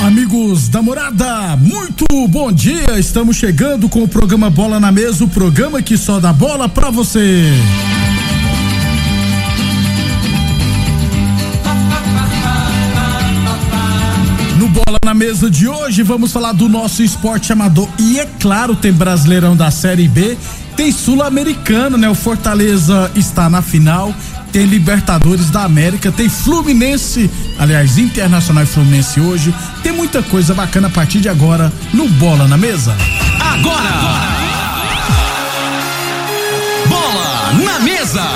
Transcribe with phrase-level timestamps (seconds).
[0.00, 2.98] Amigos da morada, muito bom dia.
[2.98, 6.88] Estamos chegando com o programa Bola na Mesa o programa que só dá bola pra
[6.88, 7.50] você.
[14.56, 17.88] No Bola na Mesa de hoje, vamos falar do nosso esporte amador.
[17.98, 20.38] E é claro, tem Brasileirão da Série B,
[20.76, 22.08] tem Sul-Americano, né?
[22.08, 24.14] O Fortaleza está na final
[24.52, 29.54] tem Libertadores da América, tem Fluminense, aliás, Internacional e Fluminense hoje.
[29.82, 32.96] Tem muita coisa bacana a partir de agora no Bola na Mesa.
[33.40, 34.38] Agora!
[36.88, 38.26] Bola na Mesa!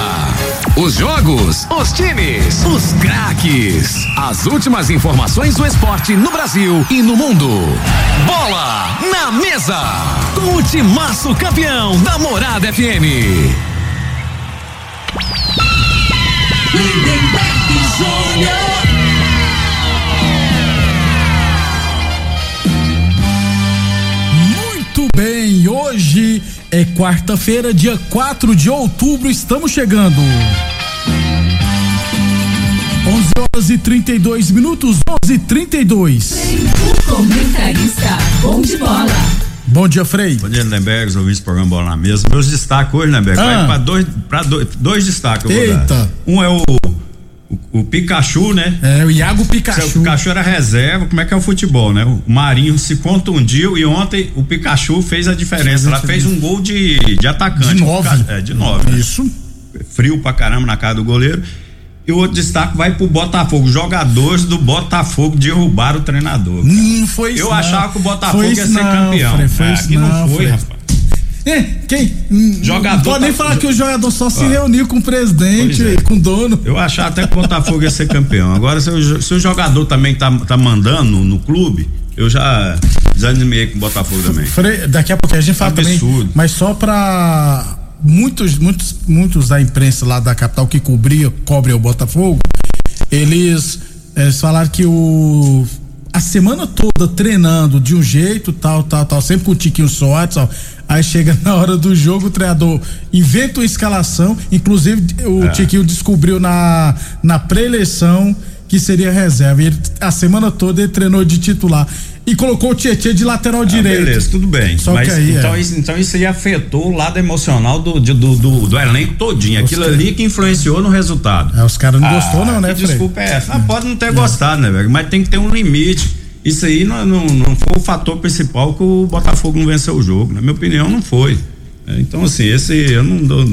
[0.76, 4.06] Os jogos, os times, os craques.
[4.16, 7.48] As últimas informações do esporte no Brasil e no mundo.
[8.26, 9.82] Bola na Mesa!
[10.34, 13.71] Com o timaço campeão da Morada FM.
[24.46, 30.16] Muito bem, hoje é quarta-feira, dia 4 de outubro, estamos chegando.
[33.06, 36.36] 11 horas e 32 minutos, 11 e 32.
[36.88, 39.51] O comentarista bom de bola.
[39.72, 40.36] Bom dia, Frei.
[40.36, 42.28] Bom dia, Lindenberg, os ouvintes do programa Bola na Mesa.
[42.28, 43.44] Meus destaques hoje, Lindenberg, ah.
[43.44, 46.12] vai para dois, pra dois, dois destaques Eita.
[46.26, 46.62] Um é o,
[47.48, 48.78] o, o, Pikachu, né?
[48.82, 49.86] É, o Iago Pikachu.
[49.86, 52.04] O Pikachu era reserva, como é que é o futebol, né?
[52.04, 55.88] O Marinho se contundiu e ontem o Pikachu fez a diferença.
[55.88, 57.74] Ela fez um gol de, de atacante.
[57.74, 58.24] De nove.
[58.28, 58.90] É, de nove.
[58.90, 58.98] Né?
[58.98, 59.24] Isso.
[59.24, 59.30] Né?
[59.88, 61.42] Frio pra caramba na cara do goleiro.
[62.06, 63.68] E o outro destaque vai pro Botafogo.
[63.68, 66.64] Jogadores do Botafogo derrubaram o treinador.
[66.64, 67.42] Hum, foi isso.
[67.42, 67.54] Eu não.
[67.54, 69.34] achava que o Botafogo ia ser não, campeão.
[69.36, 70.82] Frei, foi é, isso não, não, foi, rapaz.
[71.44, 72.12] É, quem?
[72.30, 74.48] Hum, Jogador Não pode nem tá- falar que o jogador só se Ó.
[74.48, 76.00] reuniu com o presidente, é.
[76.00, 76.60] com o dono.
[76.64, 78.54] Eu achava até que o Botafogo ia ser campeão.
[78.54, 82.76] Agora, se o, se o jogador também tá, tá mandando no, clube, eu já
[83.14, 84.46] desanimei com o Botafogo também.
[84.46, 86.30] Frei, daqui a pouco a gente fala também, Absurdo.
[86.32, 91.78] mas só pra muitos, muitos, muitos da imprensa lá da capital que cobria, cobre o
[91.78, 92.38] Botafogo,
[93.10, 93.80] eles,
[94.16, 95.66] eles falaram que o
[96.12, 100.34] a semana toda treinando de um jeito, tal, tal, tal, sempre com o tiquinho sorte,
[100.34, 100.50] tal.
[100.86, 102.78] Aí chega na hora do jogo, o treinador
[103.10, 105.48] inventa uma escalação, inclusive o É.
[105.48, 108.36] Tiquinho descobriu na, na pré-eleição
[108.68, 109.62] que seria reserva.
[109.62, 111.88] E ele, a semana toda ele treinou de titular
[112.24, 114.04] e colocou o Tietchan de lateral Ah, direito.
[114.04, 114.78] beleza, tudo bem.
[114.78, 115.60] Só Mas que aí, então, é.
[115.60, 119.60] isso, então isso aí afetou o lado emocional do, de- do, do, do elenco todinho.
[119.60, 121.58] Aquilo ali que influenciou no resultado.
[121.58, 122.72] É, os caras não gostou não, né?
[122.74, 123.54] Desculpa é essa.
[123.54, 124.88] Ah, pode não ter gostado, né, velho?
[124.88, 126.08] Mas tem que ter um limite.
[126.44, 130.02] Isso aí não, não, não foi o fator principal que o Botafogo não venceu o
[130.02, 130.32] jogo.
[130.32, 131.36] Na minha opinião, não foi.
[131.86, 133.44] É, Então, assim, esse eu não dou.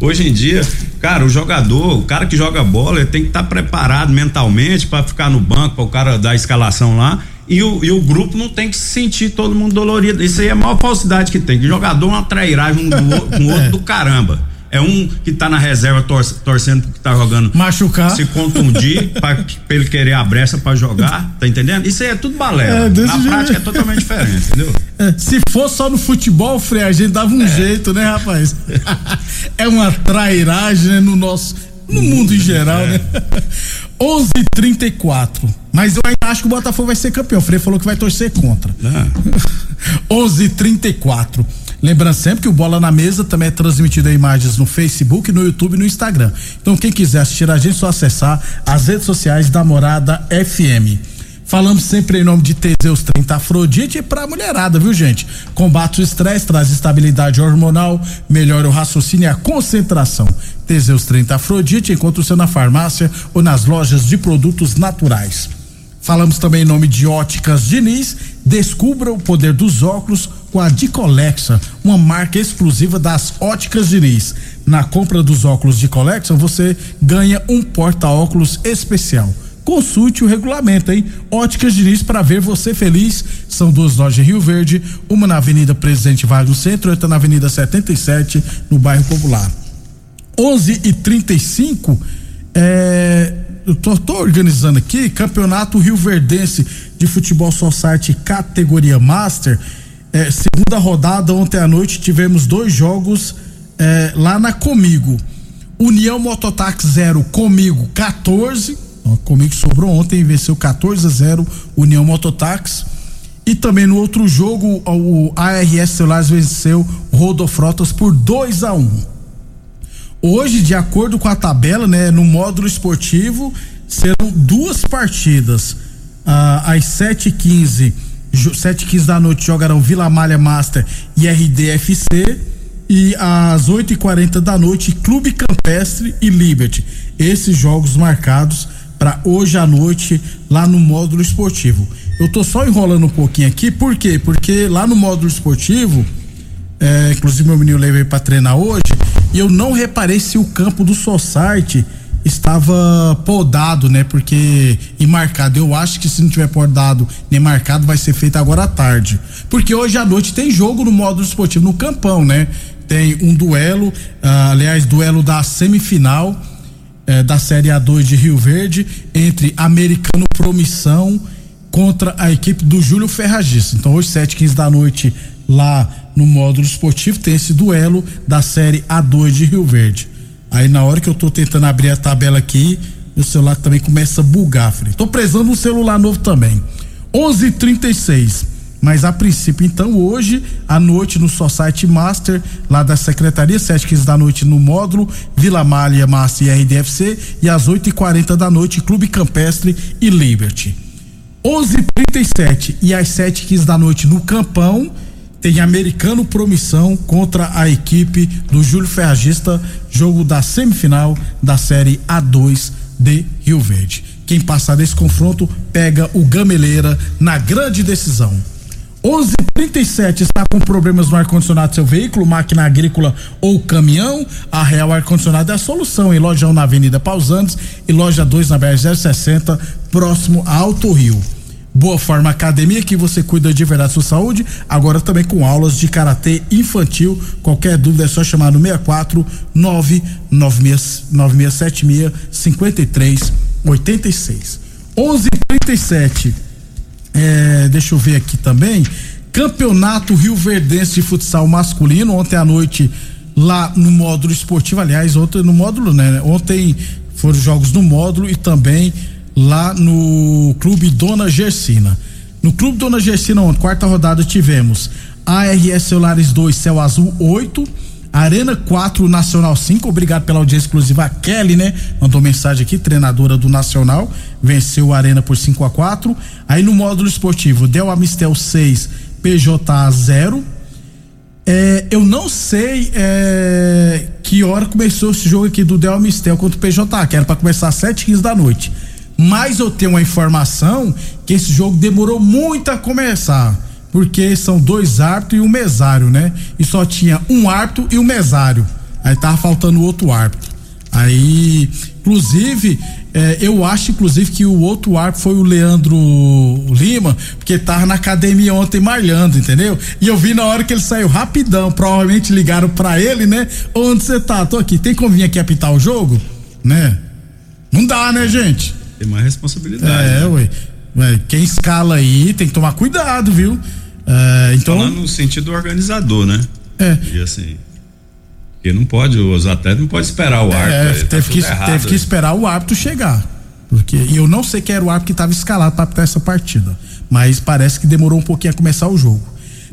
[0.00, 0.60] Hoje em dia,
[1.00, 5.02] cara, o jogador, o cara que joga bola, ele tem que estar preparado mentalmente para
[5.02, 7.22] ficar no banco, para o cara dar a escalação lá.
[7.48, 10.22] E o, e o grupo não tem que se sentir todo mundo dolorido.
[10.22, 11.58] Isso aí é a maior falsidade que tem.
[11.58, 14.38] Que jogador é uma trairagem um do, o- com o outro do caramba.
[14.70, 18.10] É um que tá na reserva tor- torcendo porque tá jogando Machucar.
[18.14, 21.86] se contundir pra, pra ele querer a brecha pra jogar, tá entendendo?
[21.86, 22.80] Isso aí é tudo balela.
[22.84, 23.28] É, Na jeito.
[23.28, 24.70] prática é totalmente diferente, entendeu?
[24.98, 27.48] É, se fosse só no futebol, Frei, a gente dava um É.
[27.48, 28.54] jeito, né, rapaz?
[29.56, 31.54] é uma trairagem né, no nosso,
[31.88, 32.86] no mundo em geral, É.
[32.98, 33.00] né?
[34.00, 35.48] 11:34.
[35.72, 37.38] Mas eu ainda acho que o Botafogo vai ser campeão.
[37.38, 38.74] O Frei falou que vai torcer contra.
[38.84, 39.06] Ah.
[40.10, 41.44] 11:34.
[41.80, 45.44] Lembrando sempre que o Bola na Mesa também é transmitido em imagens no Facebook, no
[45.44, 46.32] YouTube e no Instagram.
[46.60, 50.98] Então quem quiser assistir a gente, é só acessar as redes sociais da Morada FM.
[51.48, 55.26] Falamos sempre em nome de Teseus 30 Afrodite pra mulherada, viu gente?
[55.54, 57.98] Combate o estresse, traz estabilidade hormonal,
[58.28, 60.28] melhora o raciocínio e a concentração.
[60.66, 65.48] Teseus 30 Afrodite, encontra o seu na farmácia ou nas lojas de produtos naturais.
[66.02, 68.14] Falamos também em nome de Óticas Diniz.
[68.44, 74.34] Descubra o poder dos óculos com a Dicolexa, uma marca exclusiva das Óticas Diniz.
[74.66, 79.32] Na compra dos óculos Collection, você ganha um porta-óculos especial.
[79.68, 81.04] Consulte o regulamento, hein?
[81.30, 83.22] Óticas Diniz para ver você feliz.
[83.50, 87.16] São duas lojas em Rio Verde, uma na Avenida Presidente Vargas no centro, outra na
[87.16, 89.46] Avenida 77, no bairro Popular.
[90.40, 92.00] 11 e 35
[92.54, 93.34] é,
[93.66, 96.66] eu tô, tô organizando aqui campeonato Rio Verdense
[96.96, 99.58] de futebol society categoria master
[100.14, 103.34] é, segunda rodada ontem à noite tivemos dois jogos
[103.78, 105.18] é, lá na Comigo
[105.78, 111.46] União Mototax 0 Comigo 14 ó, Comigo sobrou ontem venceu 14 a 0
[111.76, 112.86] União Mototax
[113.46, 119.18] e também no outro jogo o ARS Celulares venceu Rodofrotas por 2 a 1
[120.20, 123.54] Hoje, de acordo com a tabela, né, no módulo esportivo,
[123.86, 125.76] serão duas partidas.
[126.26, 127.92] Ah, às 7h15,
[128.34, 130.84] 7h15 da noite, jogarão Vila Malha Master
[131.16, 132.40] e RDFC.
[132.90, 136.84] E às 8h40 da noite, Clube Campestre e Liberty.
[137.18, 138.68] Esses jogos marcados
[138.98, 141.86] para hoje à noite lá no módulo esportivo.
[142.18, 144.18] Eu tô só enrolando um pouquinho aqui, por quê?
[144.18, 146.04] Porque lá no módulo esportivo,
[146.80, 148.82] é, inclusive meu menino levei para treinar hoje,
[149.32, 151.84] e eu não reparei se o campo do Society
[152.24, 154.04] estava podado, né?
[154.04, 155.58] Porque e marcado.
[155.58, 159.20] Eu acho que se não tiver podado nem marcado, vai ser feito agora à tarde.
[159.48, 162.48] Porque hoje à noite tem jogo no módulo esportivo no Campão, né?
[162.86, 163.92] Tem um duelo,
[164.22, 166.36] ah, aliás, duelo da semifinal
[167.08, 171.18] eh, da Série A2 de Rio Verde entre Americano Promissão
[171.70, 173.76] contra a equipe do Júlio Ferragista.
[173.76, 175.14] Então hoje, 7 15 da noite,
[175.48, 180.06] lá no módulo esportivo, tem esse duelo da Série A2 de Rio Verde.
[180.50, 182.78] Aí na hora que eu tô tentando abrir a tabela aqui,
[183.16, 184.92] meu celular também começa a bugar, Frei.
[184.92, 186.62] Tô precisando um celular novo também.
[187.12, 188.57] 11:36.
[188.80, 192.40] Mas a princípio, então, hoje à noite no Society Master,
[192.70, 197.48] lá da Secretaria, 7 15 da noite no módulo, Vila Malha, Master e RDFC, e
[197.48, 200.76] às 8h40 da noite, Clube Campestre e Liberty.
[201.44, 204.92] 11:37 e às 7h15 da noite no Campão,
[205.40, 209.60] tem Americano Promissão contra a equipe do Júlio Ferragista,
[209.90, 214.04] jogo da semifinal da Série A2 de Rio Verde.
[214.26, 218.36] Quem passar desse confronto pega o Gameleira na grande decisão.
[219.08, 224.26] 11:37 está com problemas no ar-condicionado do seu veículo, máquina agrícola ou caminhão?
[224.52, 227.56] A Real Ar Condicionado é a solução em loja 1 na Avenida Pausantes
[227.88, 229.58] e loja 2 na BR 060,
[229.90, 231.18] próximo a Alto Rio.
[231.74, 235.78] Boa Forma Academia, que você cuida de verdade da sua saúde, agora também com aulas
[235.78, 237.18] de karatê infantil.
[237.42, 239.24] Qualquer dúvida é só chamar no 64
[239.54, 244.60] 99676 5386.
[244.94, 246.47] 11:37.
[247.14, 248.84] É, deixa eu ver aqui também.
[249.32, 252.90] Campeonato Rio Verdense de Futsal Masculino, ontem à noite
[253.36, 256.20] lá no módulo esportivo, aliás, ontem no módulo, né?
[256.22, 256.74] Ontem
[257.14, 258.92] foram jogos no módulo e também
[259.36, 261.96] lá no Clube Dona Gersina.
[262.42, 264.90] No Clube Dona Gersina, ontem, quarta rodada, tivemos
[265.24, 267.64] ARS Celulares 2, Céu Azul 8,
[268.12, 269.88] Arena 4, Nacional 5.
[269.88, 271.04] Obrigado pela audiência exclusiva.
[271.04, 271.74] A Kelly, né?
[272.00, 274.10] Mandou mensagem aqui, treinadora do Nacional.
[274.42, 276.16] Venceu a Arena por 5 a 4
[276.48, 278.88] Aí no módulo esportivo, Del Amistel 6,
[279.22, 280.44] PJ 0.
[281.46, 286.58] É, eu não sei é, que hora começou esse jogo aqui do Del Amistel contra
[286.58, 288.72] o PJ, que era para começar às 7 15 da noite.
[289.16, 290.94] Mas eu tenho uma informação
[291.26, 293.67] que esse jogo demorou muito a começar.
[293.90, 296.32] Porque são dois árbitros e um mesário, né?
[296.58, 298.66] E só tinha um árbitro e um mesário.
[299.02, 300.48] Aí tava faltando outro árbitro.
[300.92, 301.68] Aí,
[302.00, 302.78] inclusive,
[303.14, 305.96] é, eu acho, inclusive, que o outro árbitro foi o Leandro
[306.70, 309.78] Lima, porque tava na academia ontem malhando, entendeu?
[310.00, 311.70] E eu vi na hora que ele saiu rapidão.
[311.70, 313.46] Provavelmente ligaram para ele, né?
[313.74, 314.44] Onde você tá?
[314.46, 314.78] Tô aqui.
[314.78, 316.20] Tem como vir aqui apitar o jogo?
[316.64, 316.98] Né?
[317.70, 318.74] Não dá, né, gente?
[318.98, 319.92] Tem mais responsabilidade.
[319.92, 320.26] É, né?
[320.26, 320.50] ué.
[320.96, 321.20] Ué.
[321.28, 323.58] Quem escala aí tem que tomar cuidado, viu?
[324.06, 324.76] É, então.
[324.76, 326.40] Falando no sentido organizador, né?
[326.78, 326.96] É.
[327.12, 327.56] E assim.
[328.54, 330.72] Porque não pode, os atletas não podem esperar o árbitro.
[330.72, 333.24] É, aí, tá teve, que, errado teve que esperar o árbitro chegar.
[333.68, 336.18] Porque, e eu não sei quem era o árbitro que estava escalado para apitar essa
[336.18, 336.76] partida.
[337.08, 339.22] Mas parece que demorou um pouquinho a começar o jogo.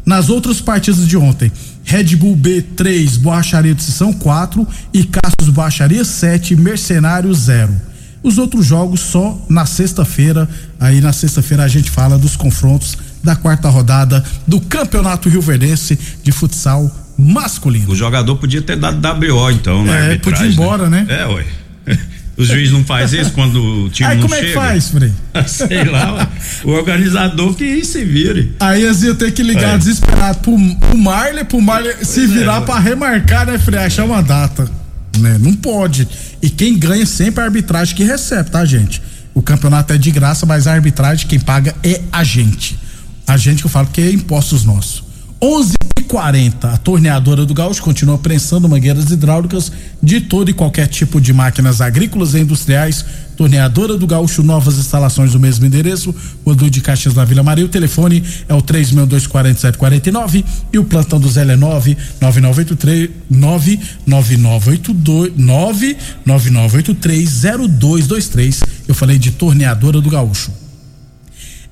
[0.05, 1.51] Nas outras partidas de ontem,
[1.83, 7.73] Red Bull B3, Borracharia de Sessão 4 e Cassius Borracharia 7, Mercenário 0.
[8.25, 10.49] Os outros jogos só na sexta-feira.
[10.79, 15.95] Aí na sexta-feira a gente fala dos confrontos da quarta rodada do Campeonato Rio Verdense
[16.23, 17.91] de futsal masculino.
[17.91, 20.13] O jogador podia ter dado WO, então, né?
[20.13, 21.05] É, podia ir embora, né?
[21.07, 21.45] É, ué.
[22.35, 25.13] Os juízes não faz isso quando o time Aí não como é que faz, Frei?
[25.47, 26.27] Sei lá,
[26.65, 28.55] o organizador que se vire.
[28.59, 29.77] Aí eles iam ter que ligar É.
[29.77, 32.65] desesperado pro, pro Marley, pro Marley se é, virar ué.
[32.65, 33.79] pra remarcar, né, Frei?
[33.79, 34.67] Achar uma data.
[35.19, 35.37] Né?
[35.39, 36.07] Não pode.
[36.41, 39.01] E quem ganha sempre é a arbitragem que recebe, tá, gente?
[39.33, 42.79] O campeonato é de graça, mas a arbitragem quem paga é a gente.
[43.27, 45.04] A gente que eu falo que é impostos nossos.
[45.45, 49.71] 11:40 a torneadora do Gaúcho continua prensando mangueiras hidráulicas
[50.01, 53.05] de todo e qualquer tipo de máquinas agrícolas e industriais.
[53.37, 57.65] Torneadora do Gaúcho, novas instalações no mesmo endereço, Rodul de Caxias na Vila Maria.
[57.65, 68.63] O telefone é o 3624749 e o plantão do Zé é 99983 99982 999830223.
[68.87, 70.64] Eu falei de torneadora do Gaúcho.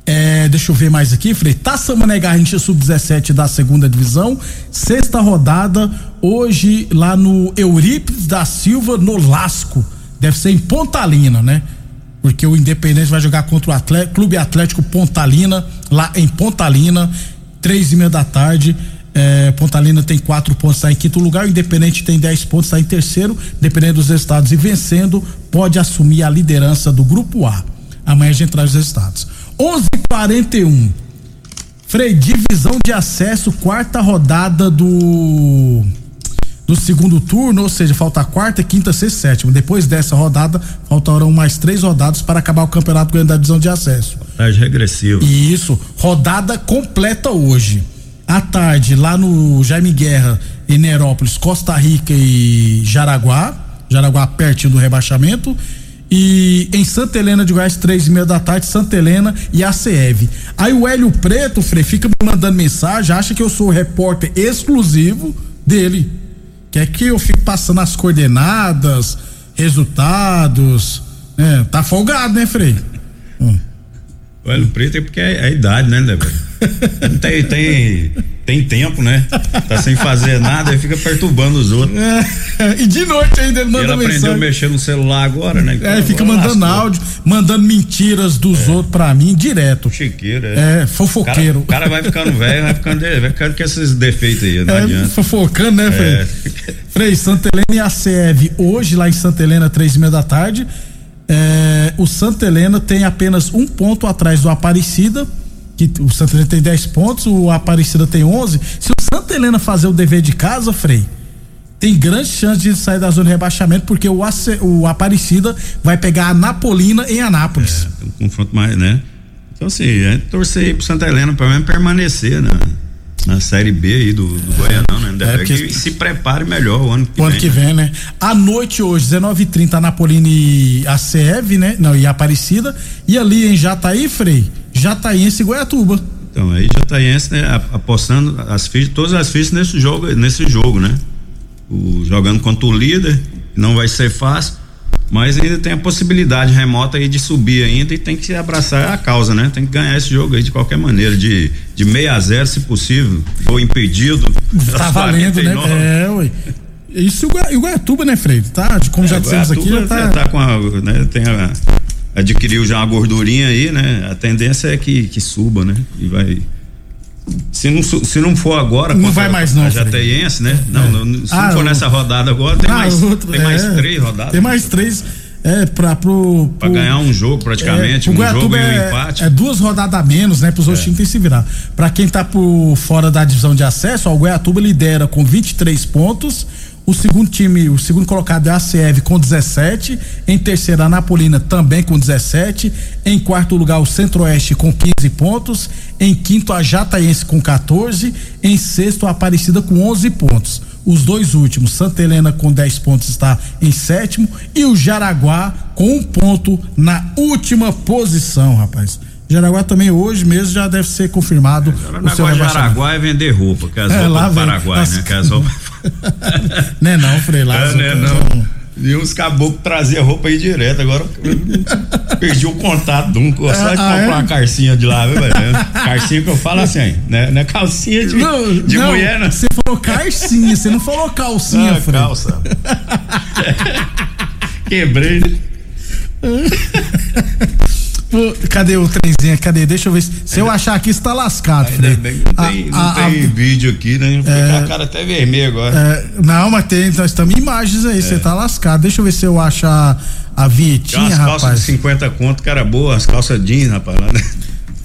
[0.06, 1.54] É, deixa eu ver mais aqui, Frei.
[1.54, 4.38] Taça Mané Garrincha Sub-17 da segunda divisão.
[4.72, 5.90] Sexta rodada,
[6.22, 9.86] hoje lá no Eurípides da Silva, no Lasco.
[10.20, 11.62] Deve ser em Pontalina, né?
[12.24, 17.12] porque o Independente vai jogar contra o Clube Atlético Pontalina, lá em Pontalina,
[17.62, 18.74] três e meia da tarde.
[19.14, 21.46] É, Pontalina tem quatro pontos, está em quinto lugar.
[21.46, 23.38] O Independente tem dez pontos, está em terceiro.
[23.60, 27.62] Dependendo dos resultados e vencendo, pode assumir a liderança do Grupo A.
[28.06, 29.28] Amanhã a gente traz os resultados.
[29.60, 30.90] 11:41.
[31.88, 35.84] Frei, divisão de acesso, quarta rodada do
[36.66, 39.52] do segundo turno, ou seja, falta quarta, quinta, sexta, sétima.
[39.52, 43.70] Depois dessa rodada, faltarão mais três rodadas para acabar o campeonato ganhando da divisão de
[43.70, 44.18] acesso.
[44.18, 45.24] Contagem regressiva.
[45.24, 47.84] Isso, rodada completa hoje.
[48.26, 53.54] À tarde, lá no Jaime Guerra, em Nerópolis, Costa Rica e Jaraguá.
[53.90, 55.56] Jaraguá pertinho do rebaixamento.
[56.16, 60.30] E em Santa Helena de Goiás, três e meia da tarde, Santa Helena e ACEV.
[60.56, 64.32] Aí o Hélio Preto, Frei, fica me mandando mensagem, acha que eu sou o repórter
[64.36, 66.12] exclusivo dele.
[66.70, 69.18] Quer que eu fique passando as coordenadas,
[69.56, 71.02] resultados.
[71.36, 71.66] Né?
[71.72, 72.76] Tá folgado, né, Frei?
[73.42, 73.58] Hum.
[74.46, 76.32] O Hélio Preto é porque é, é a idade, né, Débora?
[77.22, 78.12] tem, tem,
[78.46, 79.26] tem tempo, né?
[79.68, 81.98] Tá sem fazer nada e fica perturbando os outros.
[82.60, 84.36] É, e de noite ainda ele manda ele aprendeu mensagem.
[84.36, 85.80] a mexer no celular agora, né?
[85.82, 86.82] É, fica mandando lascou.
[86.82, 89.90] áudio, mandando mentiras dos outros pra mim direto.
[89.90, 90.82] Chiqueiro, é.
[90.84, 91.60] É, fofoqueiro.
[91.60, 94.64] O cara, o cara vai ficando velho, vai ficando, vai ficando com esses defeitos aí,
[94.66, 95.08] não é, adianta.
[95.10, 96.14] Fofocando, né, Frei?
[96.14, 96.28] É.
[96.90, 100.24] Frei, Santa Helena e a CEV, hoje lá em Santa Helena, três e meia da
[100.24, 100.68] tarde.
[101.28, 105.26] É, o Santa Helena tem apenas um ponto atrás do Aparecida,
[105.76, 108.60] que o Santa Helena tem 10 pontos, o Aparecida tem 11.
[108.80, 111.06] Se o Santa Helena fazer o dever de casa, Frei,
[111.80, 114.22] tem grande chance de sair da zona de rebaixamento, porque o,
[114.62, 117.88] o Aparecida vai pegar a Napolina em Anápolis.
[118.02, 119.02] É, um confronto mais, né?
[119.54, 122.52] Então, assim, é torcer aí pro Santa Helena pra mesmo permanecer na,
[123.28, 125.26] na Série B aí do, do Goianão, né?
[125.26, 125.68] É, porque...
[125.68, 127.26] que se prepare melhor o ano que o vem.
[127.26, 127.92] ano que vem, né?
[128.20, 131.76] À noite hoje, 19h30, Napolina e a CEV, né?
[131.80, 132.76] Não, e a Aparecida.
[133.06, 136.00] E ali em Jataí, Frei, Jataiense e Goiatuba.
[136.32, 140.96] Então, aí Jataiense, né, apostando as fichas, todas as fichas nesse jogo, nesse jogo, né?
[141.70, 143.20] O, jogando contra o líder,
[143.56, 144.56] não vai ser fácil,
[145.12, 148.98] mas ainda tem a possibilidade remota aí de subir ainda e tem que abraçar a
[148.98, 149.52] causa, né?
[149.54, 152.60] Tem que ganhar esse jogo aí de qualquer maneira, de, de 6 a 0 se
[152.62, 154.26] possível, ou impedido.
[154.76, 155.70] Tá valendo, 49.
[155.70, 156.04] né?
[156.04, 156.32] É, ué.
[156.90, 158.48] Isso e o Goiatuba, né, Freire?
[158.50, 160.00] Tá, como é, já dissemos aqui, já tá.
[160.00, 161.52] Já tá com a, né, tem a,
[162.16, 164.08] adquiriu já uma gordurinha aí, né?
[164.12, 165.76] A tendência é que, que suba, né?
[166.00, 166.42] E vai.
[167.52, 169.64] Se não, se não for agora, não vai mais não.
[169.66, 170.60] A Jateiense, né?
[170.70, 173.64] Não, não, se Ah, não for nessa rodada agora, tem Ah, mais, outro, tem mais
[173.64, 173.72] é.
[173.76, 174.32] três rodadas.
[174.34, 175.04] Tem mais três.
[175.46, 178.64] É, pra, pro, Pra pro- ganhar um jogo praticamente, é, um jogo Goiatuba e um
[178.64, 179.24] é, empate.
[179.24, 180.52] É duas rodadas a menos, né?
[180.52, 181.46] Pros outros times tem que se virar.
[181.76, 185.86] Pra quem tá por fora da divisão de acesso, ó, o Goiatuba lidera com 23
[185.86, 186.46] pontos.
[186.86, 189.98] O segundo time, o segundo colocado é a CEV com 17.
[190.28, 192.72] Em terceira, a Napolina também com 17.
[193.06, 195.70] Em quarto lugar, o Centro-Oeste com 15 pontos.
[195.98, 198.14] Em quinto, a Jataiense com 14.
[198.44, 200.62] Em sexto, a Aparecida com 11 pontos.
[200.86, 205.98] Os dois últimos, Santa Helena com 10 pontos está em sétimo e o Jaraguá com
[206.00, 209.00] um ponto na última posição, rapaz.
[209.30, 213.80] Jaraguá também hoje mesmo já deve ser confirmado o seu Jaraguá, é vender roupa, que
[213.80, 214.46] é É, vem.
[214.46, 215.02] Paraguai, As- né?
[215.02, 215.14] Que
[215.84, 216.76] é roupas.
[216.82, 217.56] Não é não, Frei lá.
[217.70, 218.54] É, né, não.
[218.76, 220.82] E uns caboclos traziam roupa aí direto.
[220.82, 221.06] Agora
[222.20, 223.36] perdi o contato de um.
[223.36, 224.08] Só de Ah, comprar é?
[224.08, 225.34] uma carcinha de lá, viu, velho?
[225.74, 227.30] Carcinha que eu falo assim, né?
[227.30, 228.16] Não é calcinha de,
[228.64, 229.32] de não, mulher, não.
[229.32, 232.00] Você falou calcinha, você não falou calcinha, Ah, Frei.
[232.00, 232.42] calça.
[234.68, 235.40] Quebrei.
[238.14, 239.40] Pô, Cadê o trenzinho?
[239.40, 239.66] Cadê?
[239.66, 240.04] Deixa eu ver.
[240.04, 241.96] Se, se eu achar aqui, você tá lascado, Ainda Frei.
[241.96, 244.18] bem não tem, não A- a- tem vídeo aqui, né?
[244.22, 245.76] Fica a cara até vermelha agora.
[245.76, 248.82] É, não, mas tem, nós estamos em imagens aí, você tá lascado.
[248.82, 249.98] Deixa eu ver se eu acho a,
[250.38, 251.60] a Tinha vinhetinha, umas calças de rapaz.
[251.62, 254.00] 50 conto, cara boa, as calças jeans, rapaz.
[254.00, 254.22] Lá, né?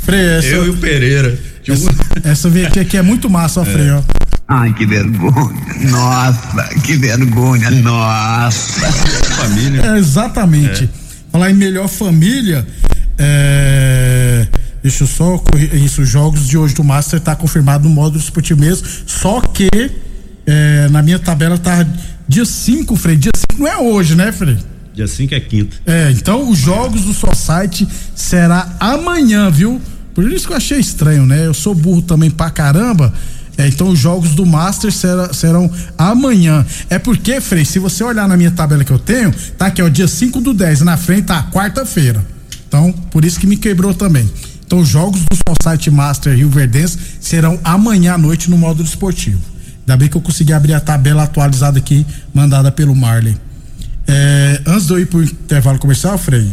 [0.00, 1.38] Frei, essa, Eu e o Pereira.
[1.68, 1.90] Essa,
[2.24, 4.00] essa vinhetinha aqui é muito massa, ó, Frei, ó.
[4.48, 5.54] Ai, que vergonha.
[5.90, 7.70] Nossa, que vergonha.
[7.70, 8.90] Nossa.
[9.36, 9.82] família.
[9.82, 10.88] É, exatamente.
[11.30, 12.66] Falar em melhor família,
[13.18, 14.46] é,
[14.82, 18.60] deixa eu só isso, os jogos de hoje do Master tá confirmado no modo esportivo
[18.60, 19.68] mesmo, só que
[20.46, 21.86] é, na minha tabela tá
[22.26, 24.56] dia 5, Frei, dia 5 não é hoje, né, Frei?
[24.94, 25.76] Dia 5 é quinta.
[25.86, 29.80] É, então os jogos do Society será amanhã, viu?
[30.14, 31.46] Por isso que eu achei estranho, né?
[31.46, 33.12] Eu sou burro também pra caramba.
[33.56, 36.66] É, então os jogos do Master será- serão amanhã.
[36.90, 39.88] É porque, Frei, se você olhar na minha tabela que eu tenho, tá aqui, ó,
[39.88, 42.24] dia 5 do 10, na frente tá quarta-feira.
[42.68, 44.30] Então, por isso que me quebrou também.
[44.66, 49.40] Então, os jogos do Society Master Rio Verdense serão amanhã à noite no módulo esportivo.
[49.80, 53.34] Ainda bem que eu consegui abrir a tabela atualizada aqui, mandada pelo Marley.
[54.06, 56.50] É, antes de eu ir pro intervalo comercial, Frei,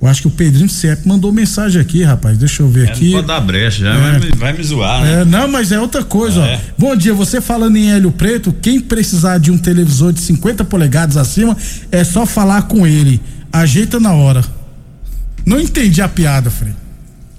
[0.00, 2.36] Eu acho que o Pedrinho Sepp mandou mensagem aqui, rapaz.
[2.36, 3.04] Deixa eu ver É, aqui.
[3.10, 4.00] não pode dar brecha, já É.
[4.00, 5.20] vai, me, vai me zoar, né?
[5.20, 6.56] É, não, mas é outra coisa, É.
[6.56, 6.58] ó.
[6.76, 11.16] Bom dia, você falando em Hélio Preto, quem precisar de um televisor de 50 polegadas
[11.16, 11.56] acima,
[11.92, 13.20] é só falar com ele.
[13.52, 14.42] Ajeita na hora.
[15.44, 16.72] Não entendi a piada, Frei.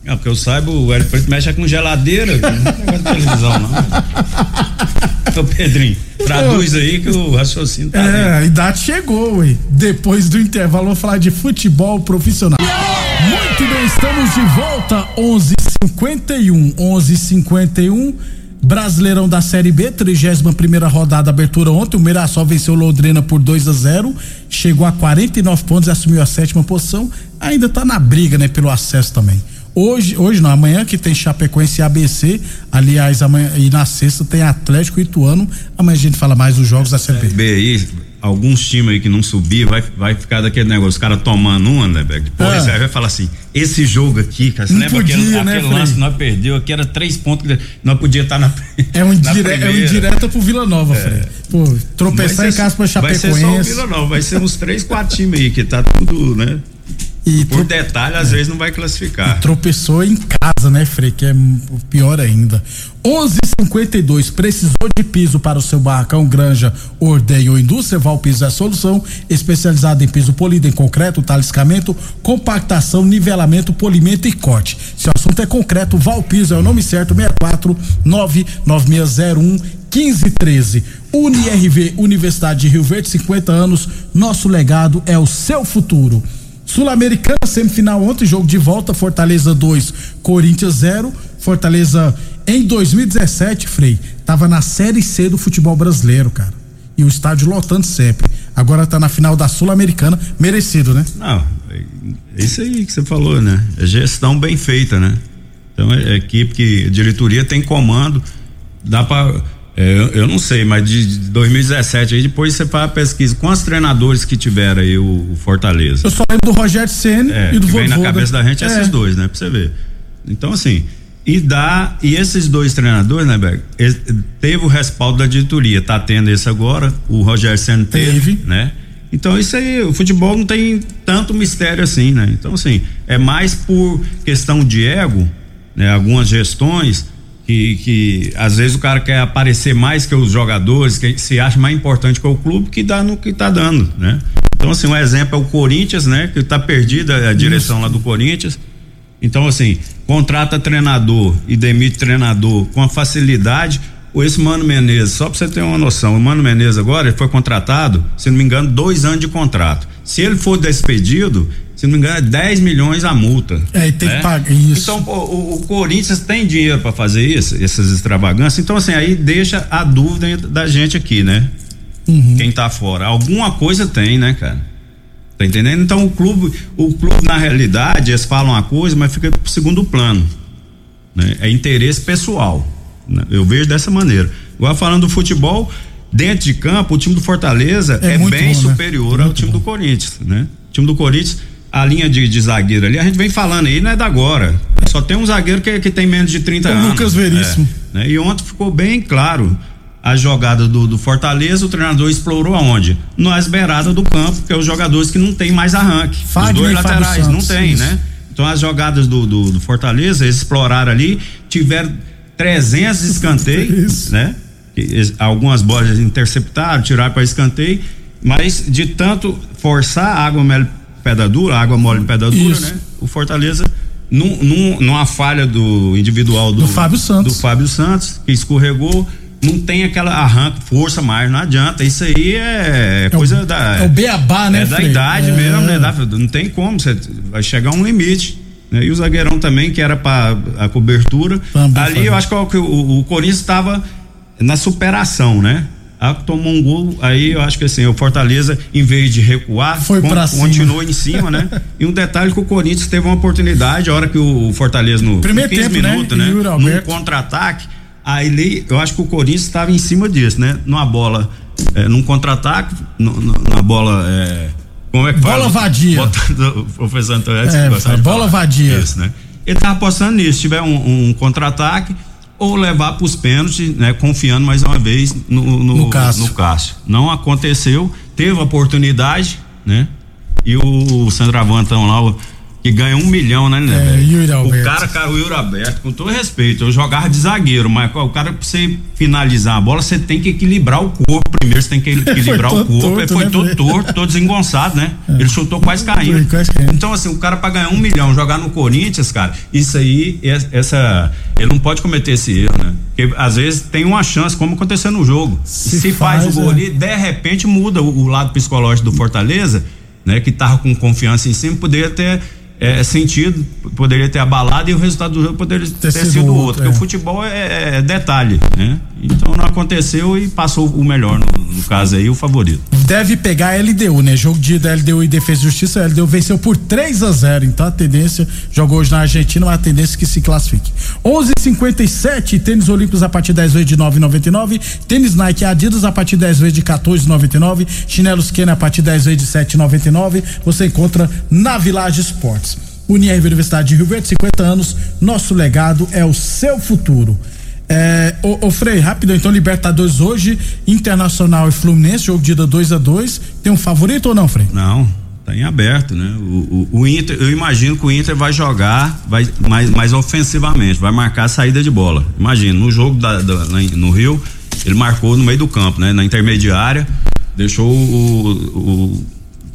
[0.04, 5.42] Não, porque eu saiba, o Hélio Preto mexe com geladeira, não é televisão, não.
[5.42, 5.96] Ô Pedrinho,
[6.26, 9.56] traduz aí que o raciocínio tá É, a idade chegou, ué.
[9.70, 12.60] Depois do intervalo, vamos falar de futebol profissional.
[12.62, 15.08] Muito bem, estamos de volta.
[15.18, 18.14] 11:51, 11:51.
[18.63, 21.98] Brasileirão da Série B, 31 primeira rodada, abertura ontem.
[21.98, 24.15] O Mirassol venceu Londrina por 2 a 0
[24.50, 27.12] chegou a 49 pontos e assumiu a sétima posição.
[27.39, 29.41] Ainda tá na briga, né, pelo acesso também.
[29.75, 32.39] Hoje, hoje não, amanhã que tem Chapecoense e ABC.
[32.72, 35.50] Aliás, amanhã e na sexta tem Atlético e Ituano.
[35.77, 37.27] Amanhã a gente fala mais dos jogos da Série B.
[37.29, 41.70] B alguns times aí que não subir, vai, vai ficar daquele negócio, os caras tomando
[41.70, 42.24] uma, né, velho?
[42.24, 42.72] Depois É.
[42.72, 45.74] aí vai falar assim: esse jogo aqui, cara, você Não lembra podia, aquele, né, aquele
[45.74, 48.51] lance que nós perdeu aqui, era três pontos que nós podíamos estar na.
[48.94, 51.27] É um, na indire, é um indireta pro Vila Nova, Fred.
[51.51, 51.63] Pô,
[51.98, 53.70] tropeçar Vai em ser- casa pra Vai ser só o Chapecoense.
[53.70, 56.60] Vila Nova, vai ser uns três, quatro times aí que tá tudo, né?
[57.25, 59.39] E Por detalhe, às vezes não vai classificar.
[59.39, 61.10] tropeçou em casa, né, Frei?
[61.10, 61.36] Que é
[61.89, 62.62] pior ainda.
[63.01, 67.98] 11:52 precisou de piso para o seu barracão, granja, ordeia ou indústria?
[67.98, 74.34] Valpiso é a solução, especializada em piso polido em concreto, taliscamento, compactação, nivelamento, polimento e
[74.34, 74.77] corte.
[74.98, 79.58] Se o assunto é concreto, Valpiso é o nome certo, 64 99601
[79.94, 80.84] 1513.
[81.13, 83.88] UniRV, Universidade de Rio Verde, 50 anos.
[84.13, 86.22] Nosso legado é o seu futuro.
[86.74, 91.13] Sul-Americana, semifinal ontem, jogo de volta, Fortaleza 2, Corinthians 0.
[91.38, 92.15] Fortaleza
[92.48, 96.51] em 2017, Frei, tava na Série C do futebol brasileiro, cara.
[96.98, 98.27] E o estádio lotando sempre.
[98.56, 101.06] Agora tá na final da Sul-Americana, merecido, né?
[101.15, 103.63] Não, é isso aí que você falou, né?
[103.77, 105.15] É gestão bem feita, né?
[105.75, 108.22] Então é, é equipe que diretoria tem comando,
[108.84, 109.44] dá pra.
[109.75, 113.36] É, eu, eu não sei, mas de, de 2017 aí depois você faz a pesquisa.
[113.36, 116.06] Quantos treinadores que tiveram aí o, o Fortaleza?
[116.06, 118.13] Eu só lembro do Rogério Ceni É, e do que vem na Voivoda.
[118.13, 118.67] cabeça da gente É.
[118.67, 119.28] esses dois, né?
[119.28, 119.71] Pra você ver.
[120.28, 120.84] Então, assim,
[121.26, 123.62] e dá, e esses dois treinadores, né, Berg?
[124.39, 128.39] Teve o respaldo da diretoria, tá tendo esse agora, o Rogério Senna teve, Teve.
[128.45, 128.74] né?
[129.12, 132.30] Então, isso aí, o futebol não tem tanto mistério assim, né?
[132.32, 135.30] Então, assim, é mais por questão de ego,
[135.76, 135.91] né?
[135.91, 137.06] Algumas gestões
[137.54, 141.60] que, que às vezes o cara quer aparecer mais que os jogadores, que se acha
[141.60, 144.20] mais importante que o clube, que dá no que tá dando, né?
[144.56, 146.32] Então, assim, um exemplo é o Corinthians, né?
[146.34, 148.58] Que tá perdida a direção lá do Corinthians.
[149.22, 153.80] Então, assim, contrata treinador e demite treinador com a facilidade.
[154.13, 157.18] Ou esse Mano Menezes, só pra você ter uma noção, o Mano Menezes agora ele
[157.18, 159.88] foi contratado, se não me engano, dois anos de contrato.
[160.04, 161.50] Se ele for despedido,
[161.84, 163.62] se não me engano, é 10 milhões a multa.
[163.74, 164.15] É, e tem né?
[164.15, 164.84] que pagar isso.
[164.84, 168.60] Então, pô, o, o Corinthians tem dinheiro para fazer isso, essas extravagâncias.
[168.60, 171.50] Então, assim, aí deixa a dúvida da gente aqui, né?
[172.08, 172.38] Uhum.
[172.38, 173.08] Quem tá fora.
[173.08, 174.62] Alguma coisa tem, né, cara?
[175.38, 175.84] Tá entendendo?
[175.84, 179.84] Então o clube, o clube na realidade, eles falam uma coisa, mas fica pro segundo
[179.84, 180.26] plano.
[181.13, 181.36] Né?
[181.41, 182.65] É interesse pessoal.
[183.06, 183.24] né?
[183.30, 184.32] Eu vejo dessa maneira.
[184.58, 185.69] Agora falando do futebol,
[186.13, 188.54] dentro de campo, o time do Fortaleza É é, bem bom, né?
[188.54, 189.58] superior ao Muito time bom.
[189.58, 190.48] do Corinthians, né?
[190.69, 191.39] O time do Corinthians,
[191.74, 194.54] a linha de, de zagueiro ali, a gente vem falando aí, não é da agora.
[194.88, 196.90] Só tem um zagueiro que, que tem menos de 30 O anos.
[196.92, 197.68] Lucas Veríssimo.
[197.96, 198.10] É, né?
[198.10, 199.58] E ontem ficou bem claro
[200.04, 202.96] a jogada do, do Fortaleza, o treinador explorou aonde?
[203.18, 206.24] Nas beiradas do campo, que é os jogadores que não tem mais arranque.
[206.28, 207.84] Fagner os dois laterais, não Santos, tem, isso.
[207.84, 208.00] né?
[208.32, 211.92] Então as jogadas do, do, do Fortaleza, eles exploraram ali, tiveram
[212.38, 214.36] 300 escanteios, né?
[215.18, 217.80] Algumas bolas interceptaram, tiraram para escanteio,
[218.24, 220.44] mas de tanto forçar a água
[221.04, 222.62] pedra dura, a água mole em pedra dura, Isso.
[222.62, 222.74] né?
[223.00, 223.66] O Fortaleza
[224.10, 227.34] num, num, numa falha do individual do, Do Fábio Santos.
[227.36, 229.08] do Fábio Santos, que escorregou,
[229.44, 231.84] não tem aquela arranca, força mais, não adianta.
[231.84, 233.78] Isso aí é, É o- coisa da.
[233.78, 234.89] é o beabá, né, É da Frei?
[234.92, 235.34] idade É.
[235.34, 235.80] mesmo, né?
[236.12, 236.96] Não tem como, você
[237.32, 238.39] vai chegar a um limite.
[238.72, 238.84] né?
[238.84, 241.39] E o zagueirão também, que era para a cobertura.
[241.52, 242.08] Também ali foi.
[242.08, 243.84] eu acho que o, o, o Corinthians estava
[244.39, 245.66] na superação, né?
[246.06, 249.82] Ah, tomou um gol, aí eu acho que assim, o Fortaleza, em vez de recuar,
[249.82, 250.28] Foi cima.
[250.28, 251.48] continuou em cima, né?
[251.80, 255.22] E um detalhe que o Corinthians teve uma oportunidade, a hora que o Fortaleza no
[255.22, 255.92] Primeiro 15 tempo, né?
[255.92, 256.28] minutos, né?
[256.28, 257.68] Yuri Num contra-ataque,
[258.04, 260.58] aí eu acho que o Corinthians estava em cima disso, né?
[260.66, 261.30] Numa bola,
[261.74, 264.50] é, num contra-ataque, na bola, é,
[264.92, 265.50] como é que Bola fala?
[265.50, 266.04] vadia.
[266.04, 268.28] O professor Antônio É, bola falar.
[268.28, 268.78] vadia.
[268.78, 269.10] Isso, né?
[269.46, 271.96] Ele tava apostando nisso, se tiver um, um contra-ataque
[272.43, 273.93] ou levar para os pênaltis, né?
[273.93, 276.23] Confiando mais uma vez no, no, No Cássio.
[276.25, 276.75] no Cássio.
[276.86, 279.88] Não aconteceu, teve a oportunidade, né?
[280.45, 282.17] E o centroavantão lá, o,
[282.63, 283.97] que ganha um milhão, né, né?
[283.99, 284.62] É, Yuri Alberto.
[284.62, 288.08] O cara, cara, o Yuri Alberto, com todo respeito, eu jogava de zagueiro, mas o
[288.08, 291.82] cara, pra você finalizar a bola, você tem que equilibrar o corpo primeiro, você tem
[291.82, 292.71] que equilibrar o corpo.
[293.02, 294.93] Ele torto, foi né, todo torto, todo desengonçado, né?
[295.10, 296.13] Ele chutou quase caindo.
[296.13, 296.73] Foi quase caindo.
[296.73, 300.47] Então, assim, o cara pra ganhar um milhão, jogar no Corinthians, cara, isso aí, es-
[300.54, 301.12] essa.
[301.38, 302.73] Ele não pode cometer esse erro, né?
[302.95, 305.38] Porque às vezes tem uma chance, como aconteceu no jogo.
[305.43, 306.54] Se Se, faz, faz, o gol é.
[306.54, 309.65] ali, de repente muda o, o lado psicológico do Fortaleza,
[310.06, 310.21] né?
[310.21, 312.21] Que tava com confiança em cima, poderia ter
[312.63, 313.45] é, sentido,
[313.76, 316.63] poderia ter abalado e o resultado do jogo poderia ter, sido, outro.
[316.63, 316.65] é.
[316.67, 318.80] Porque o futebol é, é detalhe, né?
[319.02, 322.62] Então não aconteceu e passou o melhor, no, no caso aí, o favorito.
[322.86, 324.15] Deve pegar a LDU, né?
[324.15, 327.43] Jogo de da LDU e Defesa e Justiça, a LDU venceu por 3 a 0
[327.43, 330.71] Então a tendência, jogou hoje na Argentina, mas a tendência é que se classifique.
[331.04, 334.62] 11:57 tênis olímpicos a partir 10 vezes de 9,99.
[334.88, 337.67] Tênis Nike e Adidas a partir de 10 vezes de 14,99.
[337.88, 340.23] Chinelos Kenner a partir de 10 vezes de 7,99.
[340.45, 342.53] Você encontra na Village Esportes.
[342.88, 344.76] Unirv Universidade de Rio Verde, 50 anos.
[345.02, 347.17] Nosso legado é o seu futuro.
[347.69, 348.15] É,
[348.52, 353.52] Frei, rápido, então, Libertadores hoje, Internacional e Fluminense, jogo de ida 2 a 2 Tem
[353.52, 354.46] um favorito ou não, Frei?
[354.54, 354.88] Não,
[355.26, 356.15] tá em aberto, né?
[356.19, 360.80] O, o, o Inter, eu imagino que o Inter vai jogar vai mais, mais ofensivamente,
[360.80, 362.06] vai marcar a saída de bola.
[362.19, 364.22] Imagina, no jogo da, da- no Rio,
[364.65, 365.93] ele marcou no meio do campo, né?
[365.93, 366.86] Na intermediária,
[367.36, 369.04] deixou o, o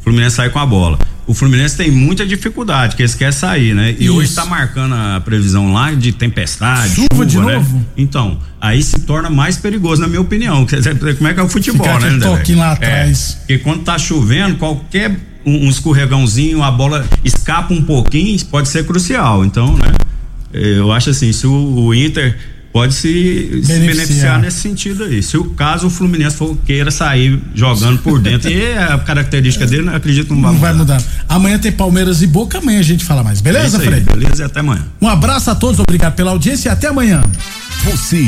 [0.03, 0.99] Fluminense sair com a bola.
[1.29, 3.95] O Fluminense tem muita dificuldade, que eles querem sair, né?
[3.99, 4.15] E Isso.
[4.15, 7.53] hoje tá marcando a previsão lá de tempestade, Chuva chuva, de né?
[7.53, 7.85] novo?
[7.95, 10.65] Então, aí se torna mais perigoso, na minha opinião.
[11.19, 12.19] Como é que é o futebol, Fica né?
[12.19, 13.35] toquinho lá É, atrás.
[13.41, 15.11] porque quando tá chovendo, qualquer
[15.45, 19.45] um, um escorregãozinho, a bola escapa um pouquinho, pode ser crucial.
[19.45, 19.91] Então, né?
[20.51, 22.39] Eu acho assim, se o, o Inter
[22.71, 22.99] pode se
[23.63, 23.87] se Beneficiar.
[23.87, 24.39] beneficiar.
[24.41, 25.21] nesse sentido aí.
[25.23, 29.87] Se o caso o Fluminense for queira sair jogando por dentro, e a característica dele,
[29.89, 30.95] eu acredito que não vai Não vai mudar.
[30.95, 31.25] mudar.
[31.27, 33.39] Amanhã tem Palmeiras e Boca, amanhã a gente fala mais.
[33.39, 33.99] É Beleza, aí, Frei?
[34.01, 34.43] beleza?
[34.43, 34.85] E até amanhã.
[35.01, 37.21] Um abraço a todos, obrigado pela audiência e até amanhã.
[37.85, 38.17] Você